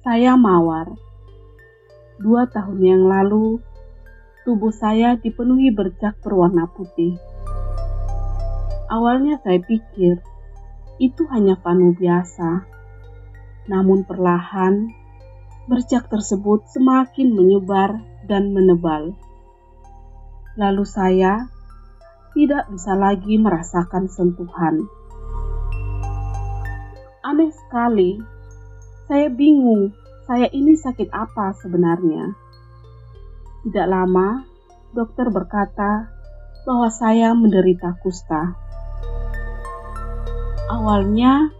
Saya 0.00 0.32
mawar. 0.32 0.96
Dua 2.16 2.48
tahun 2.48 2.80
yang 2.80 3.04
lalu, 3.04 3.60
tubuh 4.48 4.72
saya 4.72 5.20
dipenuhi 5.20 5.68
bercak 5.76 6.16
berwarna 6.24 6.64
putih. 6.72 7.20
Awalnya 8.88 9.44
saya 9.44 9.60
pikir 9.60 10.24
itu 10.96 11.22
hanya 11.28 11.60
panu 11.60 11.92
biasa, 11.92 12.64
namun 13.68 14.08
perlahan 14.08 14.88
bercak 15.68 16.08
tersebut 16.08 16.64
semakin 16.72 17.36
menyebar 17.36 18.00
dan 18.24 18.56
menebal. 18.56 19.12
Lalu 20.56 20.84
saya 20.88 21.44
tidak 22.32 22.72
bisa 22.72 22.96
lagi 22.96 23.36
merasakan 23.36 24.08
sentuhan. 24.08 24.80
Aneh 27.20 27.52
sekali, 27.52 28.39
saya 29.10 29.26
bingung 29.26 29.90
saya 30.30 30.46
ini 30.54 30.78
sakit 30.78 31.10
apa 31.10 31.50
sebenarnya. 31.58 32.30
Tidak 33.66 33.88
lama, 33.90 34.46
dokter 34.94 35.26
berkata 35.26 36.06
bahwa 36.62 36.86
saya 36.94 37.34
menderita 37.34 37.98
kusta. 37.98 38.54
Awalnya, 40.70 41.50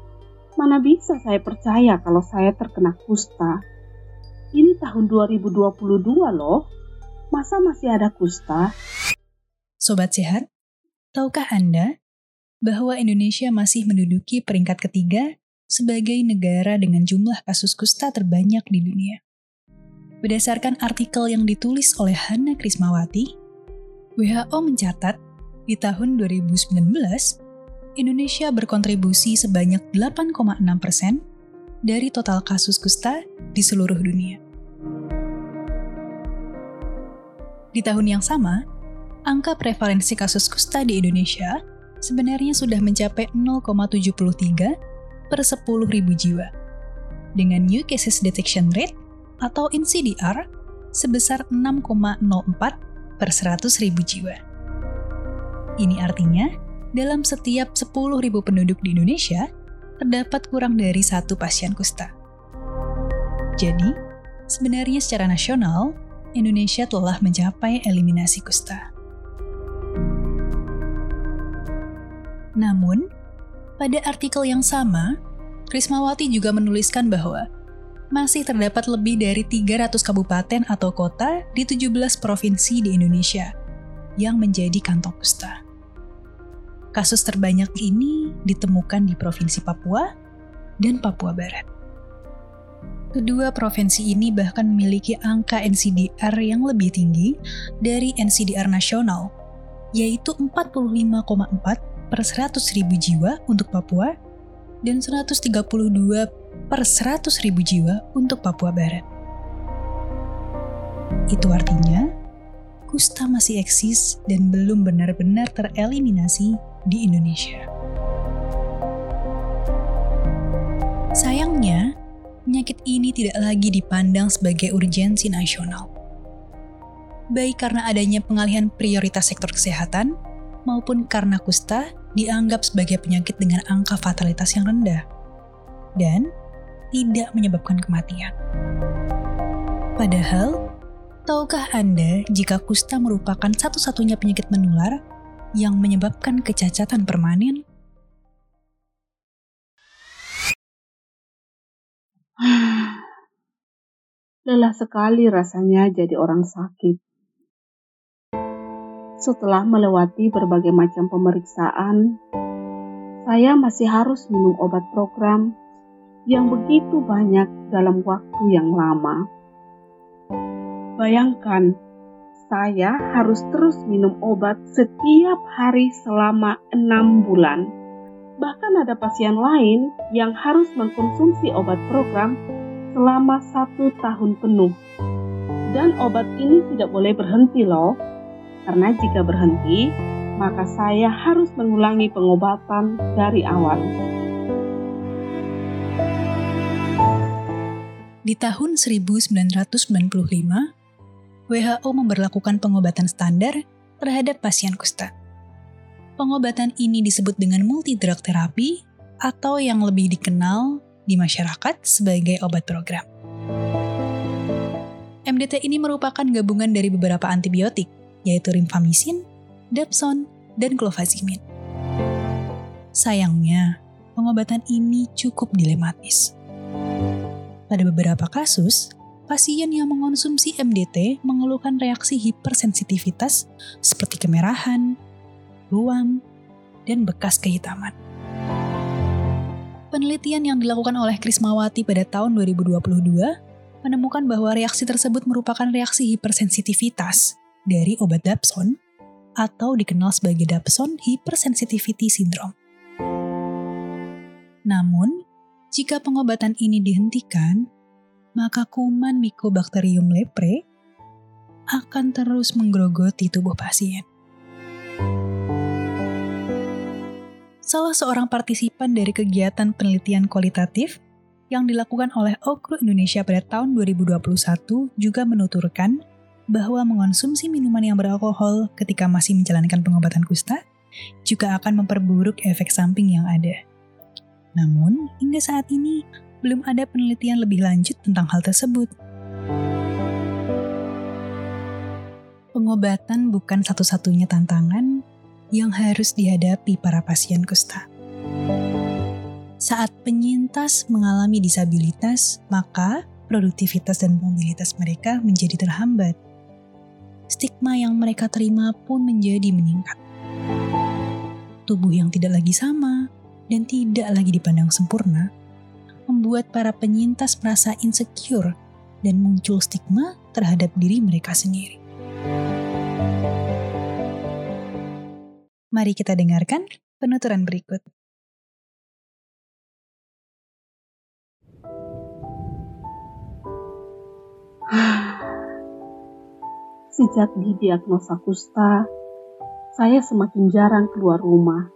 mana 0.55 0.79
bisa 0.79 1.19
saya 1.19 1.43
percaya 1.43 1.99
kalau 1.99 2.23
saya 2.23 2.55
terkena 2.55 2.95
kusta. 2.95 3.59
Ini 4.55 4.79
tahun 4.79 5.11
2022 5.11 5.91
loh. 6.31 6.71
Masa 7.35 7.59
masih 7.59 7.91
ada 7.91 8.15
kusta? 8.15 8.71
Sobat 9.75 10.15
sehat, 10.15 10.47
tahukah 11.11 11.51
Anda 11.51 11.99
bahwa 12.63 12.95
Indonesia 12.95 13.51
masih 13.51 13.91
menduduki 13.91 14.39
peringkat 14.39 14.79
ketiga 14.87 15.40
sebagai 15.71 16.19
negara 16.27 16.75
dengan 16.75 17.07
jumlah 17.07 17.47
kasus 17.47 17.79
kusta 17.79 18.11
terbanyak 18.11 18.67
di 18.67 18.83
dunia? 18.83 19.23
Berdasarkan 20.19 20.83
artikel 20.83 21.31
yang 21.31 21.47
ditulis 21.47 21.95
oleh 22.03 22.13
Hana 22.13 22.59
Krismawati, 22.59 23.39
WHO 24.19 24.59
mencatat 24.67 25.15
di 25.71 25.79
tahun 25.79 26.19
2019 26.19 26.75
Indonesia 27.95 28.51
berkontribusi 28.51 29.39
sebanyak 29.39 29.95
8,6 29.95 30.35
persen 30.83 31.23
dari 31.87 32.11
total 32.11 32.43
kasus 32.43 32.77
kusta 32.77 33.23
di 33.55 33.63
seluruh 33.63 33.97
dunia. 33.97 34.43
Di 37.71 37.79
tahun 37.79 38.19
yang 38.19 38.23
sama, 38.27 38.67
angka 39.23 39.55
prevalensi 39.55 40.19
kasus 40.19 40.51
kusta 40.51 40.83
di 40.83 40.99
Indonesia 40.99 41.63
sebenarnya 42.03 42.51
sudah 42.59 42.83
mencapai 42.83 43.31
0,73 43.31 44.90
per 45.31 45.47
10.000 45.47 45.87
jiwa, 46.19 46.47
dengan 47.39 47.65
New 47.71 47.87
Cases 47.87 48.19
Detection 48.19 48.69
Rate 48.75 48.99
atau 49.41 49.71
NCDR 49.71 50.45
sebesar 50.91 51.47
6,04 51.55 53.17
per 53.17 53.31
100.000 53.31 53.95
jiwa. 54.03 54.37
Ini 55.79 55.97
artinya 56.03 56.51
dalam 56.91 57.23
setiap 57.23 57.73
10.000 57.73 57.95
penduduk 58.43 58.83
di 58.83 58.91
Indonesia, 58.93 59.47
terdapat 60.03 60.51
kurang 60.51 60.75
dari 60.75 61.01
satu 61.05 61.39
pasien 61.39 61.71
kusta. 61.77 62.11
Jadi, 63.55 63.95
sebenarnya 64.51 64.99
secara 64.99 65.31
nasional, 65.31 65.95
Indonesia 66.35 66.89
telah 66.89 67.21
mencapai 67.23 67.85
eliminasi 67.87 68.43
kusta. 68.43 68.91
Namun, 72.57 73.20
pada 73.81 73.97
artikel 74.05 74.45
yang 74.45 74.61
sama, 74.61 75.17
Krismawati 75.73 76.29
juga 76.29 76.53
menuliskan 76.53 77.09
bahwa 77.09 77.49
masih 78.13 78.45
terdapat 78.45 78.85
lebih 78.85 79.17
dari 79.17 79.41
300 79.41 79.97
kabupaten 80.05 80.69
atau 80.69 80.93
kota 80.93 81.41
di 81.57 81.65
17 81.65 82.21
provinsi 82.21 82.85
di 82.85 82.93
Indonesia 82.93 83.57
yang 84.21 84.37
menjadi 84.37 84.77
kantong 84.85 85.17
kusta. 85.17 85.65
Kasus 86.93 87.25
terbanyak 87.25 87.73
ini 87.81 88.37
ditemukan 88.45 89.09
di 89.09 89.15
Provinsi 89.17 89.65
Papua 89.65 90.13
dan 90.77 91.01
Papua 91.01 91.33
Barat. 91.33 91.65
Kedua 93.15 93.55
provinsi 93.55 94.13
ini 94.13 94.35
bahkan 94.35 94.67
memiliki 94.67 95.17
angka 95.23 95.63
NCDR 95.63 96.35
yang 96.37 96.67
lebih 96.67 96.93
tinggi 96.93 97.39
dari 97.79 98.13
NCDR 98.19 98.67
nasional, 98.67 99.31
yaitu 99.95 100.35
45,4 100.35 101.90
per 102.11 102.27
100 102.27 102.59
ribu 102.75 102.99
jiwa 102.99 103.39
untuk 103.47 103.71
Papua 103.71 104.19
dan 104.83 104.99
132 104.99 105.47
per 106.67 106.83
100 106.83 107.45
ribu 107.47 107.63
jiwa 107.63 108.03
untuk 108.19 108.43
Papua 108.43 108.75
Barat. 108.75 109.07
Itu 111.31 111.55
artinya, 111.55 112.11
kusta 112.91 113.31
masih 113.31 113.63
eksis 113.63 114.19
dan 114.27 114.51
belum 114.51 114.83
benar-benar 114.83 115.47
tereliminasi 115.55 116.59
di 116.91 117.07
Indonesia. 117.07 117.71
Sayangnya, 121.15 121.95
penyakit 122.43 122.83
ini 122.83 123.15
tidak 123.15 123.39
lagi 123.39 123.71
dipandang 123.71 124.27
sebagai 124.27 124.75
urgensi 124.75 125.31
nasional. 125.31 125.87
Baik 127.31 127.63
karena 127.63 127.87
adanya 127.87 128.19
pengalihan 128.19 128.67
prioritas 128.75 129.31
sektor 129.31 129.55
kesehatan, 129.55 130.19
maupun 130.67 131.07
karena 131.07 131.39
kusta 131.39 131.95
dianggap 132.15 132.63
sebagai 132.67 132.99
penyakit 132.99 133.39
dengan 133.39 133.63
angka 133.71 133.95
fatalitas 133.95 134.59
yang 134.59 134.67
rendah 134.67 135.07
dan 135.95 136.27
tidak 136.91 137.31
menyebabkan 137.35 137.79
kematian. 137.79 138.35
Padahal, 139.95 140.75
tahukah 141.29 141.69
Anda 141.71 142.25
jika 142.33 142.59
kusta 142.59 142.99
merupakan 142.99 143.53
satu-satunya 143.53 144.19
penyakit 144.19 144.51
menular 144.51 144.99
yang 145.55 145.79
menyebabkan 145.79 146.43
kecacatan 146.43 147.07
permanen? 147.07 147.63
Lelah 154.49 154.75
sekali 154.75 155.29
rasanya 155.29 155.93
jadi 155.93 156.17
orang 156.17 156.49
sakit. 156.49 157.10
Setelah 159.21 159.69
melewati 159.69 160.33
berbagai 160.33 160.73
macam 160.73 161.13
pemeriksaan, 161.13 162.17
saya 163.29 163.53
masih 163.53 163.85
harus 163.85 164.25
minum 164.33 164.57
obat 164.57 164.81
program 164.97 165.53
yang 166.25 166.49
begitu 166.49 167.05
banyak 167.05 167.45
dalam 167.69 168.01
waktu 168.01 168.45
yang 168.49 168.73
lama. 168.73 169.29
Bayangkan 170.97 171.77
saya 172.49 172.97
harus 173.13 173.45
terus 173.53 173.77
minum 173.85 174.17
obat 174.25 174.57
setiap 174.73 175.41
hari 175.53 175.93
selama 176.01 176.57
enam 176.73 177.21
bulan. 177.21 177.69
Bahkan 178.41 178.89
ada 178.89 178.97
pasien 178.97 179.37
lain 179.37 179.93
yang 180.17 180.33
harus 180.33 180.73
mengkonsumsi 180.73 181.53
obat 181.53 181.77
program 181.93 182.41
selama 182.97 183.37
satu 183.53 183.93
tahun 184.01 184.41
penuh. 184.41 184.73
Dan 185.77 185.93
obat 186.01 186.25
ini 186.41 186.65
tidak 186.73 186.89
boleh 186.89 187.13
berhenti 187.13 187.69
loh, 187.69 187.95
karena 188.65 188.97
jika 188.97 189.21
berhenti, 189.25 189.93
maka 190.41 190.65
saya 190.65 191.13
harus 191.13 191.53
mengulangi 191.57 192.09
pengobatan 192.09 192.97
dari 193.17 193.45
awal. 193.45 193.81
Di 198.21 198.37
tahun 198.37 198.77
1995, 198.77 201.49
WHO 201.51 201.89
memberlakukan 201.91 202.63
pengobatan 202.63 203.11
standar 203.11 203.59
terhadap 203.99 204.39
pasien 204.39 204.79
kusta. 204.79 205.11
Pengobatan 206.15 206.71
ini 206.77 207.03
disebut 207.05 207.37
dengan 207.41 207.65
multi-drug 207.65 208.21
terapi 208.21 208.85
atau 209.21 209.61
yang 209.61 209.85
lebih 209.85 210.17
dikenal 210.17 210.81
di 211.05 211.19
masyarakat 211.19 211.85
sebagai 211.85 212.41
obat 212.45 212.65
program. 212.65 213.05
MDT 215.27 215.67
ini 215.67 215.77
merupakan 215.77 216.25
gabungan 216.25 216.73
dari 216.73 216.89
beberapa 216.89 217.29
antibiotik, 217.29 218.00
yaitu 218.27 218.53
rifampicin, 218.53 219.25
dapson, 219.73 220.29
dan 220.59 220.77
clofazimin. 220.77 221.41
Sayangnya, 222.91 223.81
pengobatan 224.13 224.61
ini 224.69 225.09
cukup 225.17 225.55
dilematis. 225.55 226.37
Pada 227.71 227.87
beberapa 227.87 228.27
kasus, 228.27 228.91
pasien 229.31 229.71
yang 229.71 229.87
mengonsumsi 229.87 230.59
MDT 230.59 231.23
mengeluhkan 231.23 231.79
reaksi 231.79 232.19
hipersensitivitas 232.19 233.47
seperti 233.79 234.19
kemerahan, 234.19 234.99
ruam, 235.71 236.19
dan 236.85 237.07
bekas 237.07 237.39
kehitaman. 237.39 237.95
Penelitian 239.91 240.47
yang 240.47 240.59
dilakukan 240.59 240.95
oleh 240.99 241.19
Krismawati 241.19 241.83
pada 241.83 242.07
tahun 242.07 242.35
2022 242.39 242.83
menemukan 243.87 244.23
bahwa 244.29 244.53
reaksi 244.55 244.87
tersebut 244.87 245.25
merupakan 245.27 245.67
reaksi 245.67 246.11
hipersensitivitas 246.15 247.40
dari 247.65 247.97
obat 248.01 248.25
Dapson 248.25 248.77
atau 249.37 249.79
dikenal 249.79 250.11
sebagai 250.11 250.49
Dapson 250.49 250.99
Hypersensitivity 251.01 252.11
Syndrome. 252.11 252.57
Namun, 254.67 255.25
jika 255.73 256.03
pengobatan 256.03 256.59
ini 256.59 256.83
dihentikan, 256.83 257.65
maka 258.35 258.67
kuman 258.67 259.19
Mycobacterium 259.19 260.11
leprae 260.11 260.67
akan 261.71 262.11
terus 262.11 262.59
menggerogoti 262.59 263.31
tubuh 263.31 263.55
pasien. 263.55 264.03
Salah 267.63 267.95
seorang 267.95 268.27
partisipan 268.27 268.99
dari 268.99 269.15
kegiatan 269.15 269.71
penelitian 269.71 270.27
kualitatif 270.27 270.99
yang 271.55 271.71
dilakukan 271.71 272.11
oleh 272.19 272.35
Okru 272.43 272.83
Indonesia 272.83 273.23
pada 273.23 273.43
tahun 273.47 273.79
2021 273.79 274.19
juga 274.99 275.23
menuturkan 275.23 276.03
bahwa 276.51 276.83
mengonsumsi 276.83 277.47
minuman 277.47 277.87
yang 277.87 277.95
beralkohol 277.95 278.67
ketika 278.75 279.07
masih 279.07 279.39
menjalankan 279.39 279.87
pengobatan 279.87 280.27
kusta 280.27 280.67
juga 281.23 281.55
akan 281.55 281.87
memperburuk 281.87 282.43
efek 282.43 282.75
samping 282.75 283.15
yang 283.15 283.23
ada. 283.31 283.63
Namun, 284.59 285.07
hingga 285.23 285.39
saat 285.39 285.71
ini 285.71 286.03
belum 286.43 286.67
ada 286.67 286.83
penelitian 286.91 287.39
lebih 287.39 287.63
lanjut 287.63 287.95
tentang 288.03 288.27
hal 288.27 288.43
tersebut. 288.43 288.91
Pengobatan 292.51 293.31
bukan 293.31 293.63
satu-satunya 293.63 294.27
tantangan 294.27 295.07
yang 295.55 295.71
harus 295.71 296.11
dihadapi 296.19 296.75
para 296.83 296.99
pasien 297.07 297.47
kusta. 297.47 297.87
Saat 299.61 299.95
penyintas 300.03 300.91
mengalami 300.91 301.39
disabilitas, 301.39 302.43
maka 302.51 303.07
produktivitas 303.31 304.03
dan 304.03 304.19
mobilitas 304.19 304.75
mereka 304.83 305.23
menjadi 305.23 305.55
terhambat. 305.63 306.19
Stigma 307.31 307.79
yang 307.79 307.95
mereka 307.95 308.27
terima 308.27 308.75
pun 308.75 309.07
menjadi 309.07 309.55
meningkat. 309.55 309.95
Tubuh 311.63 311.95
yang 311.95 312.11
tidak 312.11 312.43
lagi 312.43 312.51
sama 312.51 313.07
dan 313.47 313.63
tidak 313.71 314.11
lagi 314.11 314.35
dipandang 314.35 314.67
sempurna 314.75 315.31
membuat 316.11 316.51
para 316.51 316.75
penyintas 316.75 317.39
merasa 317.39 317.79
insecure 317.87 318.59
dan 319.07 319.23
muncul 319.23 319.63
stigma 319.63 320.19
terhadap 320.35 320.75
diri 320.75 320.99
mereka 320.99 321.31
sendiri. 321.31 321.79
Mari 325.71 325.95
kita 325.95 326.19
dengarkan 326.19 326.67
penuturan 326.99 327.47
berikut. 327.47 327.79
Sejak 337.01 337.33
didiagnosa 337.33 338.21
kusta, 338.21 338.85
saya 339.73 340.05
semakin 340.05 340.53
jarang 340.53 340.93
keluar 340.93 341.17
rumah. 341.17 341.73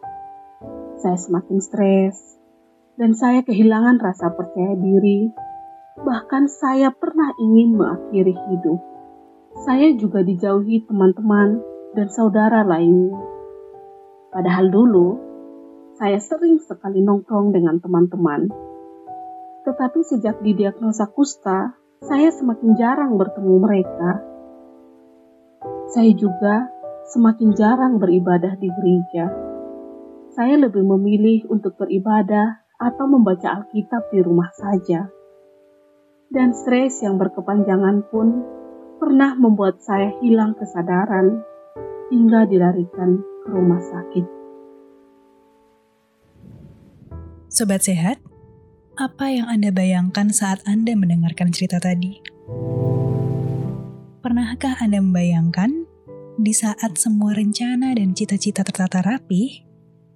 Saya 1.01 1.17
semakin 1.17 1.65
stres, 1.65 2.37
dan 3.01 3.17
saya 3.17 3.41
kehilangan 3.41 4.05
rasa 4.05 4.37
percaya 4.37 4.77
diri. 4.77 5.33
Bahkan 5.97 6.45
saya 6.53 6.93
pernah 6.93 7.33
ingin 7.41 7.73
mengakhiri 7.73 8.37
hidup. 8.37 8.85
Saya 9.65 9.97
juga 9.97 10.21
dijauhi 10.21 10.85
teman-teman 10.85 11.57
dan 11.97 12.13
saudara 12.13 12.61
lainnya. 12.61 13.17
Padahal 14.29 14.69
dulu, 14.69 15.09
saya 15.97 16.21
sering 16.21 16.61
sekali 16.61 17.01
nongkrong 17.01 17.49
dengan 17.49 17.81
teman-teman. 17.81 18.53
Tetapi 19.65 20.05
sejak 20.05 20.45
didiagnosa 20.45 21.09
kusta, 21.09 21.81
saya 22.05 22.29
semakin 22.29 22.77
jarang 22.77 23.17
bertemu 23.17 23.57
mereka. 23.65 24.34
Saya 25.93 26.13
juga 26.17 26.73
semakin 27.13 27.53
jarang 27.53 28.01
beribadah 28.01 28.57
di 28.57 28.73
gereja. 28.73 29.29
Saya 30.33 30.57
lebih 30.57 30.81
memilih 30.81 31.45
untuk 31.53 31.77
beribadah 31.77 32.65
atau 32.81 33.05
membaca 33.07 33.61
Alkitab 33.61 34.09
di 34.09 34.25
rumah 34.25 34.49
saja. 34.57 35.07
Dan 36.33 36.57
stres 36.57 37.05
yang 37.05 37.21
berkepanjangan 37.21 38.09
pun 38.09 38.43
pernah 38.99 39.37
membuat 39.37 39.85
saya 39.85 40.17
hilang 40.25 40.57
kesadaran 40.57 41.45
hingga 42.09 42.49
dilarikan 42.49 43.21
ke 43.45 43.49
rumah 43.53 43.83
sakit. 43.85 44.27
Sobat 47.53 47.87
sehat, 47.87 48.19
apa 48.99 49.31
yang 49.31 49.47
Anda 49.47 49.71
bayangkan 49.71 50.35
saat 50.35 50.65
Anda 50.67 50.99
mendengarkan 50.99 51.55
cerita 51.55 51.79
tadi? 51.79 52.19
Pernahkah 54.25 54.81
Anda 54.81 55.05
membayangkan 55.05 55.85
di 56.41 56.57
saat 56.57 56.97
semua 56.97 57.37
rencana 57.37 57.93
dan 57.93 58.17
cita-cita 58.17 58.65
tertata 58.65 59.05
rapi, 59.05 59.69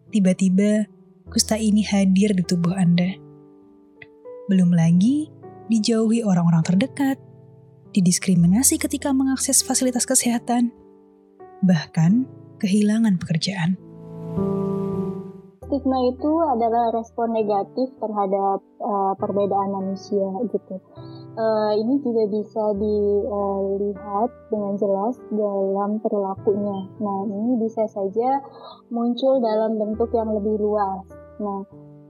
tiba-tiba 0.09 0.89
kusta 1.29 1.61
ini 1.61 1.85
hadir 1.85 2.33
di 2.33 2.41
tubuh 2.41 2.73
Anda? 2.73 3.21
Belum 4.49 4.73
lagi 4.73 5.29
dijauhi 5.69 6.25
orang-orang 6.25 6.65
terdekat, 6.65 7.21
didiskriminasi 7.93 8.81
ketika 8.81 9.13
mengakses 9.13 9.61
fasilitas 9.61 10.09
kesehatan, 10.09 10.73
bahkan 11.61 12.25
kehilangan 12.65 13.21
pekerjaan. 13.21 13.77
Stigma 15.69 16.01
itu 16.09 16.33
adalah 16.49 16.97
respon 16.97 17.37
negatif 17.37 17.93
terhadap 18.01 18.65
uh, 18.81 19.13
perbedaan 19.21 19.69
manusia 19.69 20.33
gitu. 20.49 20.81
Uh, 21.39 21.71
ini 21.79 22.03
juga 22.03 22.27
bisa 22.35 22.65
dilihat 22.75 24.31
dengan 24.51 24.75
jelas 24.75 25.15
dalam 25.31 26.03
perilakunya. 26.03 26.91
Nah, 26.99 27.19
ini 27.31 27.63
bisa 27.63 27.87
saja 27.87 28.43
muncul 28.91 29.39
dalam 29.39 29.79
bentuk 29.79 30.11
yang 30.19 30.35
lebih 30.35 30.59
luas. 30.59 31.07
Nah, 31.39 31.63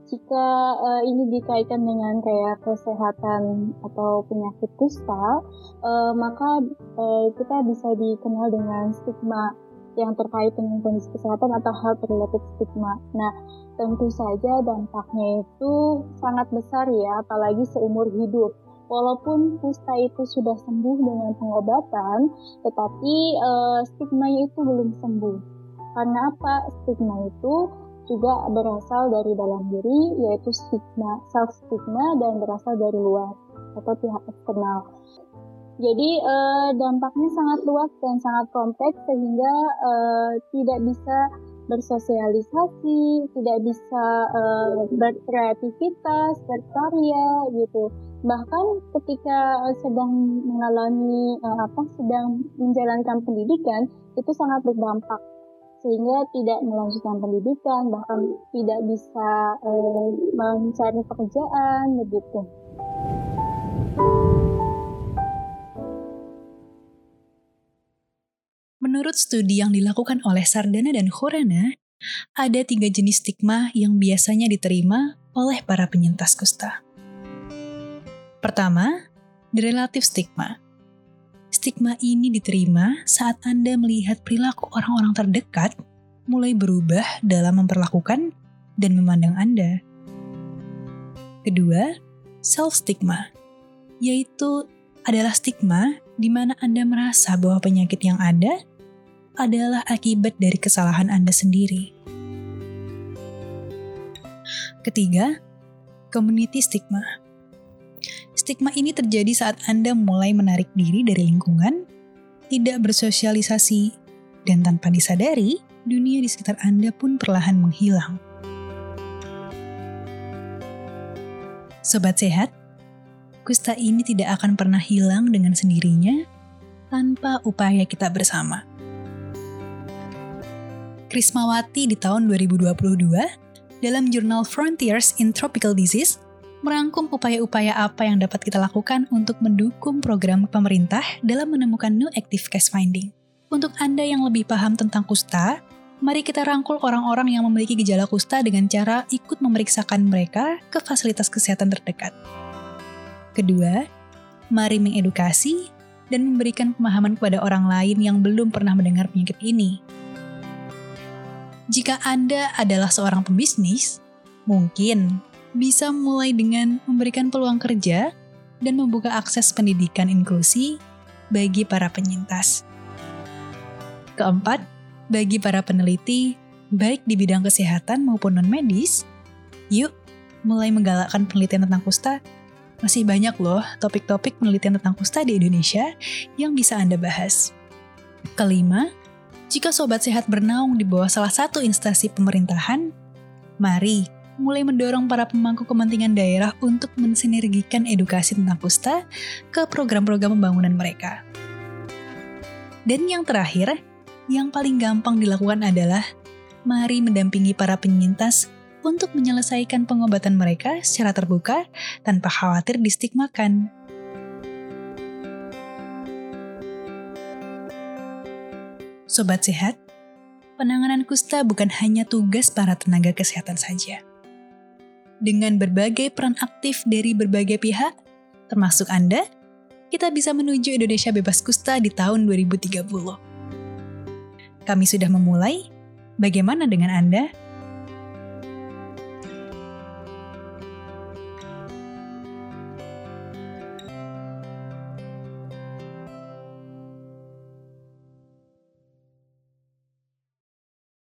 jika 0.09 0.47
uh, 0.81 1.01
ini 1.05 1.29
dikaitkan 1.29 1.77
dengan 1.85 2.25
kayak 2.25 2.57
kesehatan 2.65 3.69
atau 3.85 4.25
penyakit 4.25 4.73
kusta, 4.81 5.45
uh, 5.85 6.11
maka 6.17 6.65
uh, 6.97 7.29
kita 7.37 7.61
bisa 7.69 7.93
dikenal 8.01 8.49
dengan 8.49 8.89
stigma 8.97 9.53
yang 9.93 10.17
terkait 10.17 10.57
dengan 10.57 10.81
kondisi 10.81 11.05
kesehatan 11.13 11.53
atau 11.53 11.73
hal 11.85 11.93
related 12.01 12.41
stigma. 12.57 12.97
Nah, 13.13 13.31
tentu 13.77 14.09
saja 14.09 14.65
dampaknya 14.65 15.45
itu 15.45 15.73
sangat 16.17 16.49
besar 16.49 16.89
ya, 16.89 17.21
apalagi 17.21 17.61
seumur 17.69 18.09
hidup. 18.09 18.57
Walaupun 18.89 19.61
kusta 19.61 19.93
itu 20.01 20.25
sudah 20.25 20.57
sembuh 20.65 20.97
dengan 20.97 21.31
pengobatan, 21.37 22.19
tetapi 22.65 23.15
uh, 23.37 23.79
stigmanya 23.85 24.49
itu 24.49 24.59
belum 24.65 24.89
sembuh. 24.97 25.37
Karena 25.93 26.19
apa? 26.33 26.53
Stigma 26.83 27.29
itu 27.29 27.55
juga 28.09 28.49
berasal 28.49 29.13
dari 29.13 29.37
dalam 29.37 29.69
diri, 29.69 29.99
yaitu 30.25 30.49
stigma, 30.49 31.21
self 31.29 31.53
stigma 31.53 32.17
dan 32.17 32.41
berasal 32.41 32.73
dari 32.81 32.97
luar 32.97 33.29
atau 33.77 33.93
pihak 34.01 34.23
eksternal. 34.25 34.89
Jadi 35.79 36.09
uh, 36.19 36.69
dampaknya 36.75 37.29
sangat 37.31 37.59
luas 37.63 37.87
dan 38.03 38.19
sangat 38.19 38.51
kompleks 38.51 38.99
sehingga 39.07 39.53
uh, 39.79 40.31
tidak 40.51 40.79
bisa 40.83 41.17
bersosialisasi, 41.69 43.29
tidak 43.37 43.57
bisa 43.61 44.05
uh, 44.33 44.89
berkreativitas, 44.89 46.33
berkarya 46.49 47.27
gitu. 47.53 47.93
Bahkan 48.25 48.65
ketika 48.99 49.39
uh, 49.63 49.75
sedang 49.79 50.11
mengalami 50.43 51.37
uh, 51.45 51.57
apa 51.63 51.81
sedang 51.95 52.43
menjalankan 52.57 53.23
pendidikan 53.23 53.87
itu 54.17 54.31
sangat 54.35 54.65
berdampak 54.65 55.21
sehingga 55.79 56.27
tidak 56.35 56.59
melanjutkan 56.67 57.23
pendidikan 57.23 57.87
bahkan 57.87 58.19
tidak 58.51 58.79
bisa 58.83 59.29
uh, 59.63 60.11
mencari 60.35 61.01
pekerjaan 61.07 61.85
begitu. 62.03 62.58
Menurut 68.79 69.19
studi 69.19 69.59
yang 69.59 69.75
dilakukan 69.75 70.23
oleh 70.23 70.47
Sardana 70.47 70.95
dan 70.95 71.11
Khorana, 71.11 71.75
ada 72.31 72.63
tiga 72.63 72.87
jenis 72.87 73.19
stigma 73.19 73.75
yang 73.75 73.99
biasanya 73.99 74.47
diterima 74.47 75.19
oleh 75.35 75.59
para 75.67 75.83
penyintas 75.91 76.31
kusta. 76.31 76.79
Pertama, 78.39 79.03
the 79.51 79.67
relative 79.67 80.07
stigma. 80.07 80.63
Stigma 81.51 81.99
ini 81.99 82.31
diterima 82.31 83.03
saat 83.03 83.43
Anda 83.43 83.75
melihat 83.75 84.23
perilaku 84.23 84.71
orang-orang 84.71 85.11
terdekat 85.11 85.75
mulai 86.23 86.55
berubah 86.55 87.19
dalam 87.19 87.59
memperlakukan 87.59 88.31
dan 88.79 88.91
memandang 88.95 89.35
Anda. 89.35 89.83
Kedua, 91.43 91.99
self-stigma, 92.39 93.27
yaitu 93.99 94.71
adalah 95.03 95.35
stigma 95.35 95.99
di 96.15 96.31
mana 96.31 96.55
Anda 96.63 96.87
merasa 96.87 97.35
bahwa 97.35 97.59
penyakit 97.59 97.99
yang 98.07 98.23
ada 98.23 98.68
adalah 99.39 99.87
akibat 99.87 100.35
dari 100.35 100.59
kesalahan 100.59 101.07
Anda 101.07 101.31
sendiri. 101.31 101.95
Ketiga, 104.83 105.39
community 106.11 106.59
stigma. 106.59 107.23
Stigma 108.35 108.75
ini 108.75 108.91
terjadi 108.91 109.31
saat 109.31 109.57
Anda 109.71 109.95
mulai 109.95 110.35
menarik 110.35 110.67
diri 110.75 111.07
dari 111.07 111.31
lingkungan, 111.31 111.87
tidak 112.51 112.83
bersosialisasi, 112.83 113.95
dan 114.43 114.63
tanpa 114.63 114.91
disadari, 114.91 115.59
dunia 115.87 116.19
di 116.19 116.27
sekitar 116.27 116.59
Anda 116.63 116.91
pun 116.91 117.15
perlahan 117.15 117.59
menghilang. 117.59 118.19
Sobat 121.79 122.21
sehat, 122.21 122.53
kusta 123.41 123.73
ini 123.73 124.05
tidak 124.05 124.37
akan 124.37 124.53
pernah 124.53 124.81
hilang 124.81 125.33
dengan 125.33 125.57
sendirinya 125.57 126.21
tanpa 126.93 127.41
upaya 127.41 127.81
kita 127.85 128.05
bersama. 128.13 128.68
Krismawati 131.09 131.89
di 131.89 131.97
tahun 131.97 132.29
2022 132.29 132.69
dalam 133.81 134.13
jurnal 134.13 134.45
Frontiers 134.45 135.17
in 135.17 135.33
Tropical 135.33 135.73
Disease 135.73 136.21
merangkum 136.61 137.09
upaya-upaya 137.09 137.73
apa 137.73 138.05
yang 138.05 138.21
dapat 138.21 138.45
kita 138.45 138.61
lakukan 138.61 139.09
untuk 139.09 139.41
mendukung 139.41 140.05
program 140.05 140.45
pemerintah 140.45 141.01
dalam 141.25 141.49
menemukan 141.49 141.89
new 141.89 142.07
active 142.13 142.45
case 142.53 142.69
finding. 142.69 143.09
Untuk 143.49 143.73
Anda 143.81 144.05
yang 144.05 144.21
lebih 144.21 144.45
paham 144.45 144.77
tentang 144.77 145.01
kusta, 145.01 145.65
mari 145.97 146.21
kita 146.21 146.45
rangkul 146.45 146.77
orang-orang 146.77 147.33
yang 147.33 147.43
memiliki 147.49 147.73
gejala 147.73 148.05
kusta 148.05 148.45
dengan 148.45 148.69
cara 148.69 149.09
ikut 149.09 149.41
memeriksakan 149.41 150.05
mereka 150.05 150.61
ke 150.69 150.77
fasilitas 150.77 151.25
kesehatan 151.31 151.73
terdekat. 151.73 152.13
Kedua, 153.33 153.87
mari 154.53 154.77
mengedukasi 154.77 155.73
dan 156.13 156.25
memberikan 156.25 156.77
pemahaman 156.77 157.17
kepada 157.17 157.41
orang 157.41 157.65
lain 157.65 157.97
yang 157.97 158.21
belum 158.21 158.53
pernah 158.53 158.77
mendengar 158.77 159.09
penyakit 159.09 159.41
ini. 159.41 159.81
Jika 161.69 162.01
Anda 162.01 162.49
adalah 162.57 162.89
seorang 162.89 163.21
pembisnis, 163.21 164.01
mungkin 164.49 165.21
bisa 165.53 165.93
mulai 165.93 166.33
dengan 166.33 166.81
memberikan 166.89 167.29
peluang 167.29 167.61
kerja 167.61 168.09
dan 168.57 168.73
membuka 168.73 169.13
akses 169.13 169.53
pendidikan 169.53 170.09
inklusi 170.09 170.81
bagi 171.29 171.61
para 171.69 171.85
penyintas. 171.93 172.65
Keempat, 174.17 174.65
bagi 175.13 175.37
para 175.37 175.61
peneliti, 175.61 176.33
baik 176.73 177.05
di 177.05 177.13
bidang 177.13 177.45
kesehatan 177.45 178.01
maupun 178.01 178.41
non-medis, 178.41 179.05
yuk 179.69 179.93
mulai 180.41 180.73
menggalakkan 180.73 181.29
penelitian 181.29 181.69
tentang 181.69 181.85
kusta. 181.85 182.17
Masih 182.81 183.05
banyak 183.05 183.37
loh 183.37 183.61
topik-topik 183.77 184.41
penelitian 184.41 184.81
tentang 184.81 184.97
kusta 184.97 185.21
di 185.21 185.37
Indonesia 185.37 185.93
yang 186.33 186.57
bisa 186.57 186.81
Anda 186.81 186.97
bahas. 186.97 187.53
Kelima, 188.33 188.89
jika 189.49 189.73
sobat 189.73 190.05
sehat 190.05 190.29
bernaung 190.29 190.77
di 190.77 190.85
bawah 190.85 191.09
salah 191.09 191.33
satu 191.33 191.57
instansi 191.57 192.13
pemerintahan, 192.13 192.93
mari 193.57 194.05
mulai 194.37 194.61
mendorong 194.61 195.09
para 195.09 195.25
pemangku 195.25 195.65
kepentingan 195.65 196.13
daerah 196.13 196.53
untuk 196.61 196.93
mensinergikan 196.95 197.89
edukasi 197.89 198.37
tentang 198.37 198.61
kusta 198.61 199.09
ke 199.49 199.65
program-program 199.65 200.37
pembangunan 200.37 200.77
mereka. 200.77 201.25
Dan 202.85 203.09
yang 203.09 203.25
terakhir, 203.25 203.81
yang 204.29 204.53
paling 204.53 204.77
gampang 204.77 205.17
dilakukan 205.17 205.65
adalah 205.65 206.05
mari 206.61 207.01
mendampingi 207.01 207.57
para 207.57 207.73
penyintas 207.73 208.53
untuk 208.85 209.17
menyelesaikan 209.17 209.89
pengobatan 209.89 210.37
mereka 210.37 210.77
secara 210.85 211.09
terbuka 211.09 211.65
tanpa 212.05 212.29
khawatir 212.29 212.77
distigmakan. 212.77 213.73
Sobat 219.19 219.43
sehat, 219.43 219.75
penanganan 220.55 221.03
kusta 221.03 221.43
bukan 221.43 221.67
hanya 221.83 222.07
tugas 222.07 222.47
para 222.47 222.71
tenaga 222.79 223.11
kesehatan 223.11 223.59
saja 223.59 223.99
dengan 225.19 225.59
berbagai 225.59 226.15
peran 226.15 226.39
aktif 226.39 226.87
dari 226.87 227.11
berbagai 227.11 227.59
pihak, 227.59 227.91
termasuk 228.47 228.87
Anda, 228.87 229.27
kita 229.91 230.07
bisa 230.15 230.31
menuju 230.31 230.79
Indonesia 230.79 231.11
bebas 231.11 231.43
kusta 231.43 231.83
di 231.83 231.91
tahun 231.91 232.23
2030. 232.31 232.87
Kami 234.63 234.85
sudah 234.87 235.11
memulai, 235.11 235.67
bagaimana 236.15 236.63
dengan 236.63 236.95
Anda? 236.95 237.27